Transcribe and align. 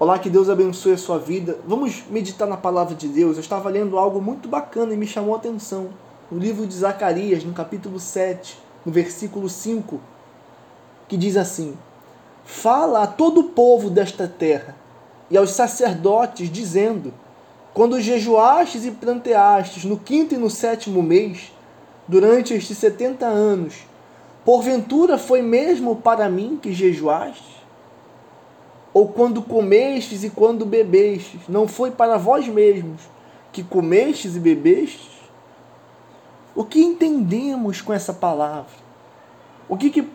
Olá, 0.00 0.18
que 0.18 0.30
Deus 0.30 0.48
abençoe 0.48 0.94
a 0.94 0.96
sua 0.96 1.18
vida. 1.18 1.58
Vamos 1.66 2.04
meditar 2.08 2.48
na 2.48 2.56
palavra 2.56 2.94
de 2.94 3.06
Deus. 3.06 3.36
Eu 3.36 3.42
estava 3.42 3.68
lendo 3.68 3.98
algo 3.98 4.18
muito 4.18 4.48
bacana 4.48 4.94
e 4.94 4.96
me 4.96 5.06
chamou 5.06 5.34
a 5.34 5.36
atenção. 5.36 5.90
No 6.30 6.38
livro 6.38 6.66
de 6.66 6.72
Zacarias, 6.72 7.44
no 7.44 7.52
capítulo 7.52 8.00
7, 8.00 8.58
no 8.86 8.90
versículo 8.90 9.46
5, 9.46 10.00
que 11.06 11.18
diz 11.18 11.36
assim: 11.36 11.76
Fala 12.46 13.02
a 13.02 13.06
todo 13.06 13.40
o 13.42 13.48
povo 13.50 13.90
desta 13.90 14.26
terra 14.26 14.74
e 15.30 15.36
aos 15.36 15.50
sacerdotes, 15.50 16.50
dizendo: 16.50 17.12
Quando 17.74 18.00
jejuastes 18.00 18.86
e 18.86 18.92
planteastes 18.92 19.84
no 19.84 19.98
quinto 19.98 20.34
e 20.34 20.38
no 20.38 20.48
sétimo 20.48 21.02
mês, 21.02 21.52
durante 22.08 22.54
estes 22.54 22.78
setenta 22.78 23.26
anos, 23.26 23.74
porventura 24.46 25.18
foi 25.18 25.42
mesmo 25.42 25.96
para 25.96 26.26
mim 26.26 26.58
que 26.58 26.72
jejuastes? 26.72 27.59
Ou 28.92 29.08
quando 29.08 29.42
comestes 29.42 30.24
e 30.24 30.30
quando 30.30 30.66
bebestes, 30.66 31.40
não 31.48 31.68
foi 31.68 31.90
para 31.90 32.16
vós 32.16 32.48
mesmos 32.48 33.00
que 33.52 33.62
comestes 33.62 34.36
e 34.36 34.40
bebestes? 34.40 35.08
O 36.54 36.64
que 36.64 36.80
entendemos 36.80 37.80
com 37.80 37.92
essa 37.92 38.12
palavra? 38.12 38.72
O 39.68 39.76
que, 39.76 39.90
que 39.90 40.08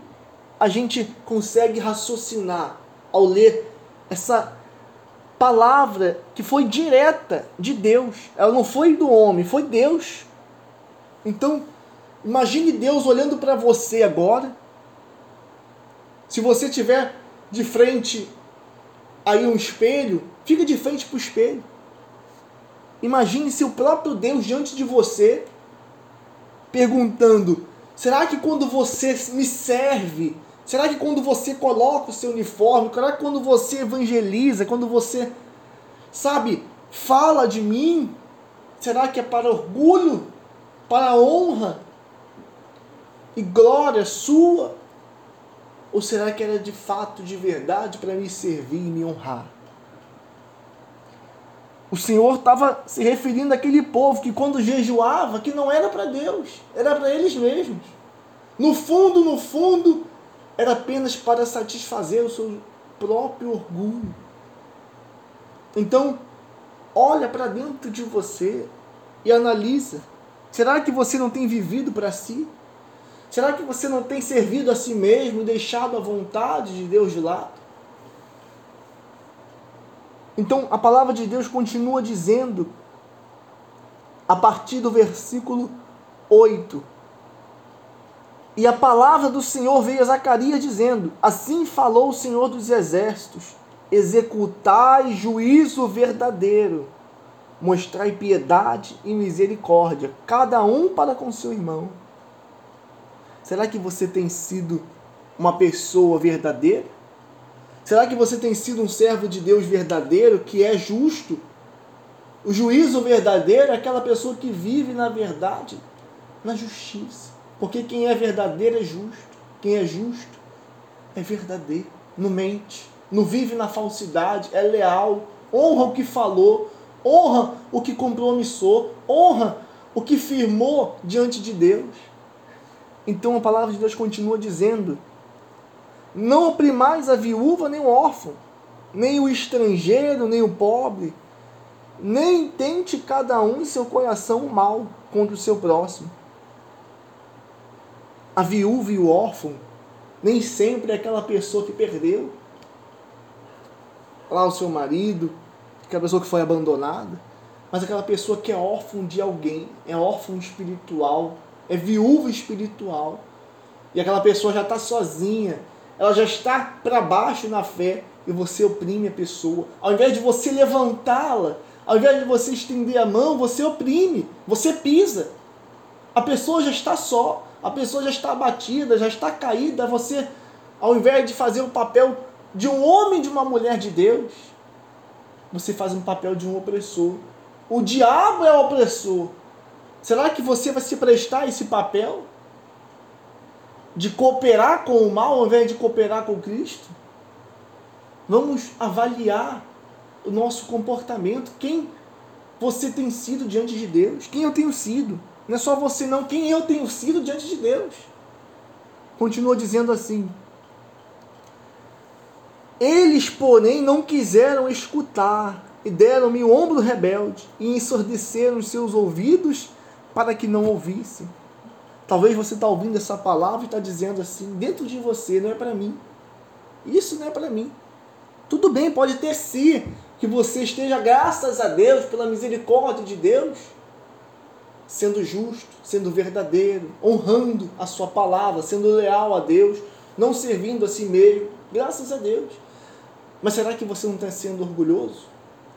a 0.60 0.68
gente 0.68 1.10
consegue 1.26 1.80
raciocinar 1.80 2.78
ao 3.12 3.26
ler 3.26 3.72
essa 4.10 4.54
palavra 5.40 6.20
que 6.34 6.44
foi 6.44 6.66
direta 6.66 7.46
de 7.58 7.74
Deus? 7.74 8.30
Ela 8.36 8.52
não 8.52 8.64
foi 8.64 8.96
do 8.96 9.10
homem, 9.10 9.46
foi 9.46 9.64
Deus. 9.64 10.26
Então, 11.26 11.64
imagine 12.24 12.74
Deus 12.74 13.06
olhando 13.06 13.38
para 13.38 13.56
você 13.56 14.04
agora. 14.04 14.56
Se 16.28 16.42
você 16.42 16.70
tiver 16.70 17.16
de 17.50 17.64
frente 17.64 18.28
aí 19.26 19.46
um 19.48 19.56
espelho, 19.56 20.24
fica 20.46 20.64
de 20.64 20.78
frente 20.78 21.06
para 21.06 21.16
o 21.16 21.18
espelho. 21.18 21.64
Imagine 23.02 23.52
se 23.52 23.64
o 23.64 23.72
próprio 23.72 24.16
Deus 24.16 24.46
diante 24.46 24.76
de 24.76 24.84
você, 24.84 25.46
perguntando: 26.72 27.66
será 27.96 28.28
que 28.28 28.38
quando 28.38 28.68
você 28.68 29.14
me 29.34 29.44
serve, 29.44 30.38
será 30.66 30.88
que 30.88 30.96
quando 30.96 31.22
você 31.22 31.56
coloca 31.56 32.12
o 32.12 32.14
seu 32.14 32.32
uniforme, 32.32 32.92
será 32.94 33.12
que 33.14 33.22
quando 33.22 33.40
você 33.40 33.80
evangeliza, 33.80 34.66
quando 34.66 34.88
você, 34.88 35.32
sabe, 36.12 36.64
fala 36.92 37.48
de 37.48 37.62
mim, 37.62 38.16
será 38.80 39.08
que 39.08 39.20
é 39.20 39.24
para 39.24 39.50
orgulho, 39.50 40.28
para 40.88 41.16
honra 41.16 41.80
e 43.36 43.42
glória 43.42 44.06
sua? 44.06 44.76
Ou 45.96 46.02
será 46.02 46.30
que 46.30 46.44
era 46.44 46.60
de 46.60 46.74
fato, 46.74 47.24
de 47.24 47.38
verdade, 47.38 48.00
para 48.00 48.14
me 48.16 48.30
servir 48.30 48.76
e 48.76 48.92
me 48.92 49.06
honrar? 49.06 49.46
O 51.90 51.96
Senhor 51.96 52.36
estava 52.36 52.84
se 52.86 53.02
referindo 53.02 53.54
àquele 53.54 53.82
povo 53.82 54.22
que, 54.22 54.34
quando 54.34 54.62
jejuava, 54.62 55.40
que 55.40 55.54
não 55.54 55.72
era 55.72 55.88
para 55.88 56.04
Deus, 56.04 56.60
era 56.76 56.94
para 56.98 57.10
eles 57.10 57.34
mesmos. 57.38 57.78
No 58.60 58.74
fundo, 58.74 59.24
no 59.24 59.38
fundo, 59.38 60.06
era 60.58 60.74
apenas 60.74 61.16
para 61.16 61.46
satisfazer 61.46 62.26
o 62.26 62.30
seu 62.30 62.58
próprio 63.00 63.54
orgulho. 63.54 64.14
Então, 65.78 66.20
olha 66.94 67.30
para 67.30 67.48
dentro 67.48 67.90
de 67.90 68.04
você 68.04 68.68
e 69.24 69.32
analisa. 69.32 70.02
Será 70.52 70.82
que 70.82 70.92
você 70.92 71.18
não 71.18 71.30
tem 71.30 71.48
vivido 71.48 71.94
para 71.94 72.12
si? 72.12 72.46
Será 73.30 73.54
que 73.54 73.64
você 73.64 73.88
não 73.88 74.04
tem 74.04 74.22
servido 74.22 74.72
a 74.72 74.76
si 74.76 74.94
mesmo 74.94 75.42
e 75.42 75.46
deixado 75.46 75.98
a 75.98 76.00
vontade 76.00 76.76
de 76.76 76.84
Deus 76.86 77.12
de 77.12 77.20
lado? 77.20 77.52
Então 80.38 80.68
a 80.70 80.78
palavra 80.78 81.14
de 81.14 81.26
Deus 81.26 81.48
continua 81.48 82.02
dizendo, 82.02 82.68
a 84.28 84.36
partir 84.36 84.80
do 84.80 84.92
versículo 84.92 85.70
8: 86.30 86.84
E 88.58 88.68
a 88.68 88.74
palavra 88.74 89.30
do 89.30 89.42
Senhor 89.42 89.82
veio 89.82 90.02
a 90.02 90.06
Zacarias 90.06 90.62
dizendo: 90.62 91.12
Assim 91.22 91.66
falou 91.66 92.10
o 92.10 92.14
Senhor 92.14 92.50
dos 92.50 92.70
Exércitos: 92.70 93.56
Executai 93.92 95.14
juízo 95.14 95.88
verdadeiro, 95.88 96.88
mostrai 97.62 98.12
piedade 98.12 98.98
e 99.06 99.14
misericórdia, 99.14 100.14
cada 100.26 100.64
um 100.64 100.90
para 100.90 101.16
com 101.16 101.32
seu 101.32 101.54
irmão 101.54 101.90
Será 103.46 103.68
que 103.68 103.78
você 103.78 104.08
tem 104.08 104.28
sido 104.28 104.82
uma 105.38 105.56
pessoa 105.56 106.18
verdadeira? 106.18 106.86
Será 107.84 108.08
que 108.08 108.16
você 108.16 108.38
tem 108.38 108.56
sido 108.56 108.82
um 108.82 108.90
servo 108.90 109.28
de 109.28 109.40
Deus 109.40 109.66
verdadeiro, 109.66 110.40
que 110.40 110.64
é 110.64 110.76
justo? 110.76 111.38
O 112.44 112.52
juízo 112.52 113.02
verdadeiro 113.02 113.72
é 113.72 113.76
aquela 113.76 114.02
pessoa 114.02 114.36
que 114.36 114.50
vive 114.50 114.94
na 114.94 115.10
verdade, 115.10 115.78
na 116.44 116.56
justiça. 116.56 117.30
Porque 117.60 117.84
quem 117.84 118.08
é 118.08 118.16
verdadeiro 118.16 118.80
é 118.80 118.84
justo. 118.84 119.36
Quem 119.62 119.76
é 119.76 119.86
justo 119.86 120.40
é 121.16 121.22
verdadeiro, 121.22 121.86
não 122.18 122.32
mente, 122.32 122.90
não 123.12 123.24
vive 123.24 123.54
na 123.54 123.68
falsidade, 123.68 124.50
é 124.54 124.62
leal, 124.62 125.28
honra 125.54 125.84
o 125.84 125.92
que 125.92 126.04
falou, 126.04 126.72
honra 127.06 127.54
o 127.72 127.80
que 127.80 127.94
compromissou, 127.94 128.96
honra 129.08 129.58
o 129.94 130.02
que 130.02 130.18
firmou 130.18 130.98
diante 131.04 131.40
de 131.40 131.54
Deus. 131.54 131.86
Então 133.08 133.38
a 133.38 133.42
palavra 133.42 133.72
de 133.72 133.78
Deus 133.78 133.96
continua 133.96 134.38
dizendo: 134.38 134.98
Não 136.14 136.50
oprimais 136.50 137.10
a 137.10 137.16
viúva 137.16 137.70
nem 137.70 137.80
o 137.80 137.88
órfão, 137.88 138.34
nem 138.94 139.20
o 139.20 139.30
estrangeiro, 139.30 140.28
nem 140.28 140.42
o 140.42 140.50
pobre, 140.50 141.14
nem 142.00 142.50
tente 142.50 142.98
cada 142.98 143.42
um 143.42 143.62
em 143.62 143.66
seu 143.66 143.86
coração 143.86 144.40
o 144.40 144.50
mal 144.52 144.88
contra 145.12 145.36
o 145.36 145.38
seu 145.38 145.58
próximo. 145.58 146.10
A 148.36 148.42
viúva 148.42 148.92
e 148.92 148.98
o 148.98 149.10
órfão 149.10 149.54
nem 150.22 150.42
sempre 150.42 150.92
é 150.92 150.96
aquela 150.96 151.22
pessoa 151.22 151.66
que 151.66 151.72
perdeu 151.72 152.32
lá 154.30 154.46
o 154.46 154.52
seu 154.52 154.70
marido, 154.70 155.32
aquela 155.86 156.02
pessoa 156.02 156.22
que 156.22 156.28
foi 156.28 156.42
abandonada, 156.42 157.20
mas 157.72 157.84
aquela 157.84 158.04
pessoa 158.04 158.40
que 158.40 158.52
é 158.52 158.56
órfão 158.56 159.06
de 159.06 159.22
alguém, 159.22 159.70
é 159.88 159.96
órfão 159.96 160.38
espiritual, 160.38 161.38
é 161.70 161.76
viúva 161.76 162.30
espiritual. 162.30 163.20
E 163.94 164.02
aquela 164.02 164.22
pessoa 164.22 164.54
já 164.54 164.62
está 164.62 164.78
sozinha, 164.78 165.60
ela 165.98 166.14
já 166.14 166.24
está 166.24 166.80
para 166.84 167.02
baixo 167.02 167.48
na 167.48 167.64
fé 167.64 168.04
e 168.28 168.32
você 168.32 168.64
oprime 168.64 169.08
a 169.08 169.12
pessoa. 169.12 169.68
Ao 169.80 169.94
invés 169.94 170.14
de 170.14 170.20
você 170.20 170.52
levantá-la, 170.52 171.58
ao 171.86 171.98
invés 171.98 172.20
de 172.20 172.26
você 172.26 172.52
estender 172.52 172.98
a 172.98 173.06
mão, 173.06 173.38
você 173.38 173.64
oprime, 173.64 174.28
você 174.48 174.74
pisa. 174.74 175.32
A 176.14 176.22
pessoa 176.22 176.62
já 176.62 176.72
está 176.72 176.96
só, 176.96 177.46
a 177.62 177.70
pessoa 177.70 178.04
já 178.04 178.10
está 178.10 178.32
abatida, 178.32 178.98
já 178.98 179.08
está 179.08 179.32
caída. 179.32 179.86
Você, 179.88 180.28
ao 180.80 180.96
invés 180.96 181.26
de 181.26 181.34
fazer 181.34 181.62
o 181.62 181.70
papel 181.70 182.18
de 182.54 182.68
um 182.68 182.84
homem 182.84 183.22
de 183.22 183.30
uma 183.30 183.46
mulher 183.46 183.78
de 183.78 183.90
Deus, 183.90 184.32
você 185.52 185.74
faz 185.74 185.94
um 185.94 186.02
papel 186.02 186.36
de 186.36 186.48
um 186.48 186.58
opressor. 186.58 187.16
O 187.70 187.82
diabo 187.82 188.44
é 188.44 188.52
o 188.52 188.62
opressor. 188.62 189.30
Será 190.06 190.30
que 190.30 190.40
você 190.40 190.72
vai 190.72 190.84
se 190.84 190.98
prestar 190.98 191.48
esse 191.48 191.66
papel 191.66 192.26
de 193.96 194.12
cooperar 194.12 194.86
com 194.86 195.00
o 195.00 195.12
mal 195.12 195.34
ao 195.34 195.48
invés 195.48 195.68
de 195.68 195.74
cooperar 195.74 196.26
com 196.26 196.40
Cristo? 196.40 196.86
Vamos 198.30 198.70
avaliar 198.80 199.66
o 200.24 200.30
nosso 200.30 200.68
comportamento. 200.68 201.54
Quem 201.58 201.90
você 202.60 202.92
tem 202.92 203.10
sido 203.10 203.48
diante 203.48 203.76
de 203.76 203.88
Deus? 203.88 204.28
Quem 204.28 204.44
eu 204.44 204.52
tenho 204.52 204.72
sido? 204.72 205.20
Não 205.48 205.56
é 205.56 205.58
só 205.58 205.76
você, 205.76 206.06
não. 206.06 206.26
Quem 206.26 206.52
eu 206.52 206.62
tenho 206.62 206.88
sido 206.88 207.24
diante 207.24 207.48
de 207.48 207.56
Deus? 207.56 207.96
Continua 209.18 209.56
dizendo 209.56 209.92
assim: 209.92 210.30
Eles, 212.80 213.28
porém, 213.28 213.82
não 213.82 214.04
quiseram 214.04 214.70
escutar 214.70 215.66
e 215.84 215.90
deram-me 215.90 216.44
o 216.44 216.54
ombro 216.54 216.80
rebelde 216.80 217.50
e 217.60 217.76
ensurdeceram 217.76 218.58
os 218.58 218.68
seus 218.68 218.94
ouvidos 218.94 219.74
para 220.16 220.34
que 220.34 220.48
não 220.48 220.66
ouvisse. 220.66 221.28
Talvez 222.08 222.36
você 222.36 222.54
está 222.54 222.68
ouvindo 222.68 222.96
essa 222.96 223.18
palavra 223.18 223.64
e 223.64 223.66
está 223.66 223.80
dizendo 223.80 224.22
assim, 224.22 224.56
dentro 224.56 224.86
de 224.86 224.98
você, 224.98 225.42
não 225.42 225.52
é 225.52 225.54
para 225.54 225.76
mim. 225.76 225.98
Isso 226.86 227.20
não 227.20 227.28
é 227.28 227.32
para 227.32 227.50
mim. 227.50 227.70
Tudo 228.48 228.70
bem, 228.70 228.92
pode 228.92 229.16
ter 229.16 229.34
sim 229.34 229.84
que 230.18 230.26
você 230.26 230.64
esteja, 230.64 231.00
graças 231.00 231.60
a 231.60 231.68
Deus, 231.68 232.06
pela 232.06 232.28
misericórdia 232.28 233.04
de 233.04 233.16
Deus, 233.16 233.58
sendo 234.88 235.24
justo, 235.24 235.68
sendo 235.84 236.10
verdadeiro, 236.12 236.92
honrando 237.04 237.70
a 237.78 237.86
sua 237.86 238.08
palavra, 238.08 238.62
sendo 238.62 238.88
leal 238.96 239.34
a 239.34 239.42
Deus, 239.42 239.80
não 240.18 240.34
servindo 240.34 240.86
a 240.86 240.88
si 240.88 241.06
mesmo, 241.06 241.50
graças 241.74 242.12
a 242.14 242.18
Deus. 242.18 242.52
Mas 243.42 243.56
será 243.56 243.74
que 243.74 243.84
você 243.84 244.08
não 244.08 244.16
está 244.16 244.32
sendo 244.32 244.62
orgulhoso? 244.64 245.28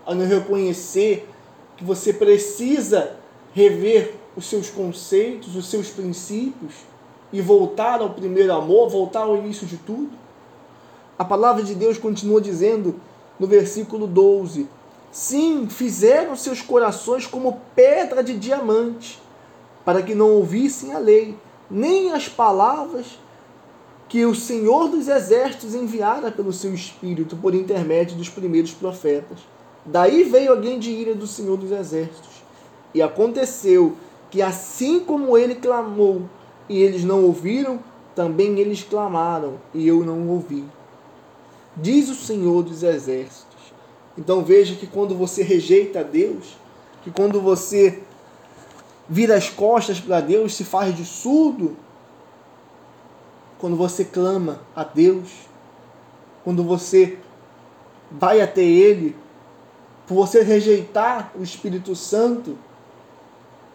A 0.06 0.14
não 0.14 0.26
reconhecer 0.26 1.28
que 1.76 1.84
você 1.84 2.12
precisa 2.12 3.16
rever 3.52 4.14
os 4.36 4.46
seus 4.46 4.70
conceitos, 4.70 5.56
os 5.56 5.68
seus 5.68 5.88
princípios 5.88 6.74
e 7.32 7.40
voltar 7.40 8.00
ao 8.00 8.10
primeiro 8.10 8.52
amor, 8.52 8.88
voltar 8.88 9.22
ao 9.22 9.36
início 9.36 9.66
de 9.66 9.76
tudo? 9.76 10.10
A 11.18 11.24
palavra 11.24 11.62
de 11.62 11.74
Deus 11.74 11.98
continua 11.98 12.40
dizendo 12.40 12.94
no 13.38 13.46
versículo 13.46 14.06
12: 14.06 14.68
Sim, 15.10 15.68
fizeram 15.68 16.36
seus 16.36 16.62
corações 16.62 17.26
como 17.26 17.60
pedra 17.74 18.22
de 18.22 18.38
diamante, 18.38 19.20
para 19.84 20.02
que 20.02 20.14
não 20.14 20.30
ouvissem 20.30 20.92
a 20.92 20.98
lei, 20.98 21.36
nem 21.70 22.12
as 22.12 22.28
palavras 22.28 23.18
que 24.08 24.24
o 24.24 24.34
Senhor 24.34 24.88
dos 24.88 25.06
Exércitos 25.06 25.74
enviara 25.74 26.30
pelo 26.30 26.52
seu 26.52 26.72
Espírito 26.72 27.36
por 27.36 27.54
intermédio 27.54 28.16
dos 28.16 28.28
primeiros 28.28 28.72
profetas. 28.72 29.38
Daí 29.84 30.24
veio 30.24 30.50
alguém 30.50 30.78
de 30.78 30.90
ira 30.90 31.14
do 31.14 31.26
Senhor 31.26 31.56
dos 31.56 31.70
Exércitos. 31.70 32.37
E 32.94 33.02
aconteceu 33.02 33.96
que, 34.30 34.42
assim 34.42 35.00
como 35.00 35.36
ele 35.36 35.54
clamou 35.54 36.22
e 36.68 36.82
eles 36.82 37.04
não 37.04 37.24
ouviram, 37.24 37.80
também 38.14 38.58
eles 38.58 38.82
clamaram 38.82 39.54
e 39.72 39.86
eu 39.86 40.04
não 40.04 40.28
ouvi. 40.28 40.64
Diz 41.76 42.08
o 42.08 42.14
Senhor 42.14 42.62
dos 42.62 42.82
Exércitos. 42.82 43.46
Então 44.16 44.42
veja 44.42 44.74
que 44.74 44.86
quando 44.86 45.14
você 45.14 45.42
rejeita 45.42 46.02
Deus, 46.02 46.56
que 47.02 47.10
quando 47.10 47.40
você 47.40 48.02
vira 49.08 49.36
as 49.36 49.48
costas 49.48 50.00
para 50.00 50.20
Deus, 50.20 50.54
se 50.54 50.64
faz 50.64 50.94
de 50.94 51.04
surdo, 51.04 51.76
quando 53.58 53.76
você 53.76 54.04
clama 54.04 54.60
a 54.74 54.82
Deus, 54.82 55.30
quando 56.44 56.64
você 56.64 57.18
vai 58.10 58.40
até 58.40 58.62
Ele, 58.62 59.14
por 60.06 60.14
você 60.14 60.42
rejeitar 60.42 61.32
o 61.38 61.42
Espírito 61.42 61.94
Santo, 61.94 62.56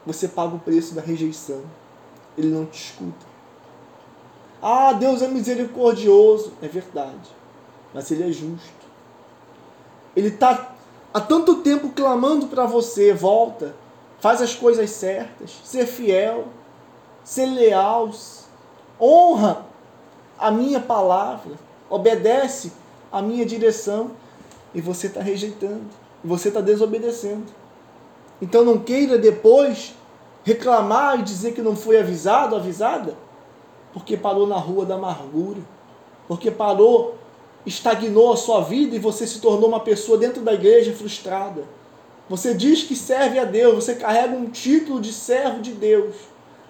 você 0.06 0.28
paga 0.28 0.56
o 0.56 0.60
preço 0.60 0.94
da 0.94 1.02
rejeição. 1.02 1.62
Ele 2.38 2.50
não 2.50 2.66
te 2.66 2.82
escuta. 2.86 3.26
Ah, 4.62 4.94
Deus 4.94 5.22
é 5.22 5.28
misericordioso. 5.28 6.54
É 6.62 6.68
verdade. 6.68 7.30
Mas 7.94 8.10
Ele 8.12 8.30
é 8.30 8.32
justo. 8.32 8.84
Ele 10.16 10.28
está 10.30 10.74
há 11.14 11.22
tanto 11.22 11.58
tempo 11.58 11.90
clamando 11.90 12.48
para 12.48 12.66
você: 12.66 13.14
volta, 13.14 13.76
faz 14.20 14.42
as 14.42 14.56
coisas 14.56 14.90
certas, 14.90 15.52
ser 15.64 15.86
fiel, 15.86 16.48
ser 17.24 17.46
leal, 17.46 18.12
honra 19.00 19.66
a 20.38 20.52
minha 20.52 20.80
palavra, 20.80 21.54
obedece 21.90 22.72
a 23.12 23.22
minha 23.22 23.46
direção. 23.46 24.12
E 24.74 24.82
você 24.82 25.06
está 25.06 25.22
rejeitando, 25.22 25.86
você 26.24 26.48
está 26.48 26.60
desobedecendo. 26.60 27.46
Então 28.44 28.66
não 28.66 28.78
queira 28.78 29.18
depois 29.18 29.94
reclamar 30.44 31.18
e 31.18 31.24
dizer 31.24 31.54
que 31.54 31.62
não 31.62 31.78
foi 31.78 31.98
avisado, 31.98 32.58
avisada, 32.58 33.16
porque 33.94 34.18
parou 34.18 34.46
na 34.46 34.58
rua 34.58 34.86
da 34.86 34.96
amargura, 34.96 35.62
porque 36.28 36.52
parou, 36.52 37.16
estagnou 37.66 38.34
a 38.34 38.36
sua 38.36 38.60
vida 38.60 38.98
e 38.98 39.00
você 39.00 39.26
se 39.26 39.40
tornou 39.40 39.70
uma 39.70 39.80
pessoa 39.80 40.18
dentro 40.18 40.42
da 40.42 40.54
igreja 40.54 40.92
frustrada. 40.92 41.64
Você 42.28 42.54
diz 42.54 42.84
que 42.84 42.98
serve 42.98 43.40
a 43.40 43.46
Deus, 43.46 43.76
você 43.76 43.96
carrega 43.96 44.36
um 44.36 44.50
título 44.50 45.00
de 45.00 45.14
servo 45.14 45.62
de 45.62 45.72
Deus, 45.72 46.14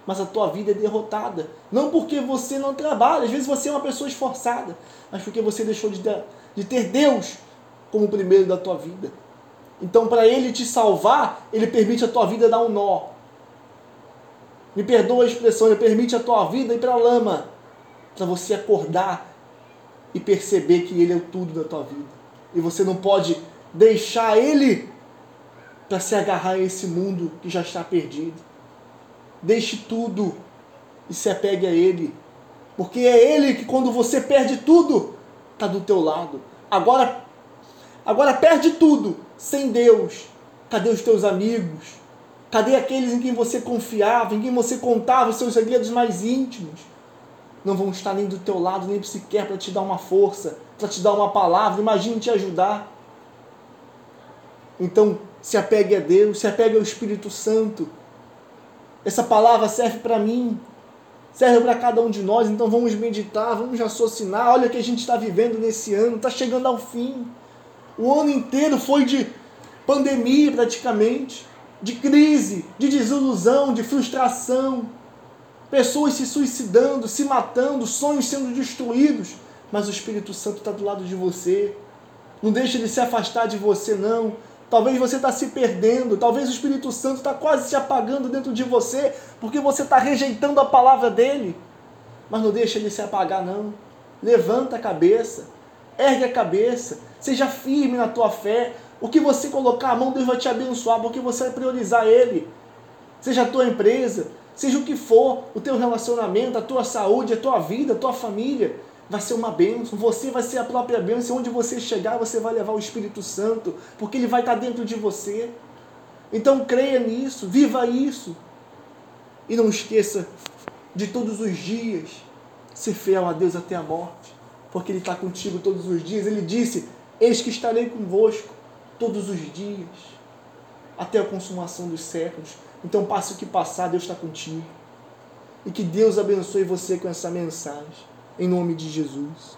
mas 0.06 0.22
a 0.22 0.28
tua 0.28 0.50
vida 0.50 0.70
é 0.70 0.76
derrotada. 0.76 1.50
Não 1.72 1.90
porque 1.90 2.20
você 2.20 2.60
não 2.60 2.76
trabalha, 2.76 3.24
às 3.24 3.32
vezes 3.32 3.48
você 3.48 3.70
é 3.70 3.72
uma 3.72 3.82
pessoa 3.82 4.08
esforçada, 4.08 4.78
mas 5.12 5.24
porque 5.24 5.42
você 5.42 5.64
deixou 5.64 5.90
de, 5.90 6.04
ter 6.66 6.84
Deus 6.90 7.38
como 7.92 8.08
primeiro 8.08 8.46
da 8.46 8.58
tua 8.58 8.78
vida. 8.78 9.12
Então, 9.84 10.08
para 10.08 10.26
Ele 10.26 10.54
te 10.54 10.66
salvar, 10.66 11.46
Ele 11.52 11.68
permite 11.68 12.06
a 12.06 12.08
tua 12.08 12.26
vida 12.26 12.48
dar 12.48 12.62
um 12.62 12.70
nó. 12.70 13.08
Me 14.74 14.82
perdoa 14.82 15.26
a 15.26 15.28
expressão, 15.28 15.68
Ele 15.68 15.76
permite 15.76 16.16
a 16.16 16.22
tua 16.22 16.46
vida 16.46 16.74
ir 16.74 16.80
para 16.80 16.94
a 16.94 16.96
lama, 16.96 17.50
para 18.16 18.26
você 18.26 18.54
acordar 18.54 19.30
e 20.14 20.22
perceber 20.22 20.84
que 20.84 21.02
Ele 21.02 21.12
é 21.12 21.18
o 21.18 21.20
tudo 21.20 21.62
da 21.62 21.68
tua 21.68 21.84
vida. 21.84 22.06
E 22.56 22.62
você 22.62 22.82
não 22.86 22.96
pode 22.96 23.38
deixar 23.74 24.38
Ele 24.38 24.88
para 25.90 26.00
se 26.00 26.16
agarrar 26.16 26.52
a 26.52 26.60
esse 26.60 26.88
mundo 26.88 27.30
que 27.42 27.50
já 27.50 27.60
está 27.60 27.84
perdido. 27.84 28.42
Deixe 29.42 29.76
tudo 29.76 30.34
e 31.10 31.14
se 31.14 31.30
apegue 31.30 31.68
a 31.68 31.72
Ele. 31.72 32.14
Porque 32.78 33.02
é 33.02 33.36
Ele 33.36 33.56
que 33.56 33.66
quando 33.66 33.92
você 33.92 34.22
perde 34.22 34.60
tudo, 34.60 35.16
está 35.52 35.68
do 35.68 35.82
teu 35.82 36.00
lado. 36.00 36.40
Agora, 36.72 37.26
agora 38.06 38.34
perde 38.34 38.72
tudo 38.72 39.18
sem 39.38 39.72
Deus. 39.72 40.26
Cadê 40.70 40.90
os 40.90 41.02
teus 41.02 41.24
amigos? 41.24 41.96
Cadê 42.50 42.76
aqueles 42.76 43.14
em 43.14 43.20
quem 43.20 43.34
você 43.34 43.62
confiava, 43.62 44.36
em 44.36 44.42
quem 44.42 44.54
você 44.54 44.78
contava 44.78 45.30
os 45.30 45.38
seus 45.38 45.54
segredos 45.54 45.90
mais 45.90 46.24
íntimos? 46.24 46.80
Não 47.66 47.76
vão 47.76 47.90
estar 47.90 48.14
nem 48.14 48.26
do 48.26 48.38
teu 48.38 48.60
lado, 48.60 48.88
nem 48.88 49.02
sequer 49.02 49.48
para 49.48 49.58
te 49.58 49.72
dar 49.72 49.82
uma 49.82 49.98
força, 49.98 50.58
para 50.78 50.88
te 50.88 51.02
dar 51.02 51.14
uma 51.14 51.32
palavra, 51.32 51.82
imagine 51.82 52.20
te 52.20 52.30
ajudar. 52.30 52.92
Então, 54.80 55.18
se 55.42 55.58
apegue 55.58 55.96
a 55.96 56.00
Deus, 56.00 56.40
se 56.40 56.48
apegue 56.48 56.76
ao 56.76 56.82
Espírito 56.82 57.30
Santo, 57.30 57.88
essa 59.06 59.24
palavra 59.24 59.68
serve 59.68 60.00
para 60.00 60.18
mim, 60.18 60.60
serve 61.34 61.62
para 61.62 61.76
cada 61.76 62.02
um 62.02 62.10
de 62.10 62.22
nós, 62.22 62.50
então 62.50 62.70
vamos 62.70 62.96
meditar, 62.96 63.56
vamos 63.56 63.80
raciocinar. 63.80 64.54
Olha 64.54 64.68
o 64.68 64.70
que 64.70 64.78
a 64.78 64.84
gente 64.84 65.00
está 65.00 65.18
vivendo 65.18 65.60
nesse 65.60 65.94
ano, 65.94 66.16
está 66.18 66.30
chegando 66.30 66.68
ao 66.68 66.78
fim. 66.78 67.28
O 67.98 68.14
ano 68.14 68.30
inteiro 68.30 68.80
foi 68.80 69.06
de 69.06 69.28
pandemia 69.86 70.52
praticamente, 70.52 71.46
de 71.82 71.96
crise, 71.96 72.66
de 72.78 72.90
desilusão, 72.90 73.74
de 73.74 73.84
frustração. 73.84 74.90
Pessoas 75.70 76.14
se 76.14 76.26
suicidando, 76.26 77.08
se 77.08 77.26
matando, 77.26 77.86
sonhos 77.86 78.26
sendo 78.26 78.54
destruídos. 78.56 79.36
Mas 79.72 79.88
o 79.88 79.92
Espírito 79.92 80.34
Santo 80.34 80.58
está 80.58 80.72
do 80.72 80.84
lado 80.84 81.04
de 81.04 81.16
você. 81.16 81.76
Não 82.42 82.52
deixe 82.52 82.78
ele 82.78 82.88
se 82.88 83.00
afastar 83.00 83.48
de 83.48 83.58
você, 83.58 83.96
não. 83.96 84.36
Talvez 84.70 84.98
você 84.98 85.18
está 85.18 85.32
se 85.32 85.48
perdendo, 85.48 86.18
talvez 86.18 86.50
o 86.50 86.52
Espírito 86.52 86.92
Santo 86.92 87.18
está 87.18 87.34
quase 87.34 87.70
se 87.70 87.76
apagando 87.76 88.28
dentro 88.28 88.52
de 88.52 88.64
você, 88.64 89.14
porque 89.40 89.60
você 89.60 89.84
está 89.84 90.00
rejeitando 90.00 90.60
a 90.60 90.66
palavra 90.66 91.12
dele. 91.12 91.56
Mas 92.30 92.42
não 92.42 92.50
deixe 92.50 92.80
ele 92.80 92.90
se 92.90 93.02
apagar, 93.02 93.46
não. 93.46 93.74
Levanta 94.22 94.78
a 94.78 94.80
cabeça, 94.80 95.46
ergue 95.98 96.26
a 96.26 96.32
cabeça, 96.32 97.00
seja 97.20 97.48
firme 97.48 97.98
na 97.98 98.08
tua 98.08 98.30
fé. 98.30 98.74
O 99.00 99.10
que 99.10 99.20
você 99.20 99.50
colocar 99.50 99.92
a 99.92 99.96
mão, 99.96 100.12
Deus 100.12 100.26
vai 100.26 100.38
te 100.38 100.48
abençoar, 100.48 101.02
porque 101.02 101.20
você 101.20 101.46
vai 101.46 101.54
priorizar 101.54 102.06
Ele. 102.06 102.48
Seja 103.20 103.44
a 103.44 103.46
tua 103.46 103.66
empresa, 103.66 104.28
seja 104.56 104.78
o 104.78 104.84
que 104.84 104.96
for, 104.96 105.44
o 105.54 105.62
teu 105.62 105.78
relacionamento, 105.78 106.58
a 106.58 106.62
tua 106.62 106.84
saúde, 106.84 107.34
a 107.34 107.38
tua 107.38 107.60
vida, 107.60 107.94
a 107.94 107.98
tua 107.98 108.14
família 108.14 108.76
vai 109.10 109.22
ser 109.22 109.34
uma 109.34 109.52
bênção, 109.52 109.98
você 109.98 110.32
vai 110.32 110.42
ser 110.42 110.58
a 110.58 110.64
própria 110.64 111.00
bênção, 111.00 111.38
onde 111.38 111.50
você 111.50 111.80
chegar 111.80 112.18
você 112.18 112.40
vai 112.40 112.54
levar 112.54 112.74
o 112.74 112.80
Espírito 112.80 113.22
Santo, 113.22 113.76
porque 113.98 114.18
ele 114.18 114.28
vai 114.28 114.40
estar 114.42 114.56
dentro 114.56 114.84
de 114.86 114.96
você. 114.96 115.50
Então 116.32 116.66
creia 116.66 117.00
nisso, 117.00 117.48
viva 117.48 117.86
isso. 117.86 118.36
E 119.48 119.56
não 119.56 119.70
esqueça 119.70 120.28
de 120.96 121.08
todos 121.08 121.40
os 121.40 121.56
dias 121.58 122.10
ser 122.74 122.94
fiel 122.94 123.28
a 123.28 123.34
Deus 123.34 123.56
até 123.56 123.76
a 123.76 123.84
morte, 123.84 124.33
porque 124.74 124.92
Ele 124.92 125.00
está 125.00 125.16
contigo 125.16 125.60
todos 125.60 125.86
os 125.88 126.04
dias. 126.04 126.26
Ele 126.26 126.42
disse: 126.42 126.90
Eis 127.22 127.42
que 127.42 127.52
estarei 127.52 127.88
convosco 127.88 128.54
todos 128.98 129.30
os 129.30 129.54
dias, 129.54 129.88
até 130.98 131.20
a 131.20 131.24
consumação 131.24 131.88
dos 131.88 132.02
séculos. 132.02 132.56
Então, 132.84 133.06
passe 133.06 133.34
o 133.34 133.38
que 133.38 133.46
passar, 133.46 133.88
Deus 133.88 134.04
está 134.04 134.16
contigo. 134.16 134.64
E 135.66 135.72
que 135.72 135.84
Deus 135.84 136.18
abençoe 136.18 136.64
você 136.64 136.98
com 136.98 137.08
essa 137.08 137.30
mensagem. 137.30 137.86
Em 138.38 138.48
nome 138.48 138.74
de 138.74 138.90
Jesus. 138.90 139.52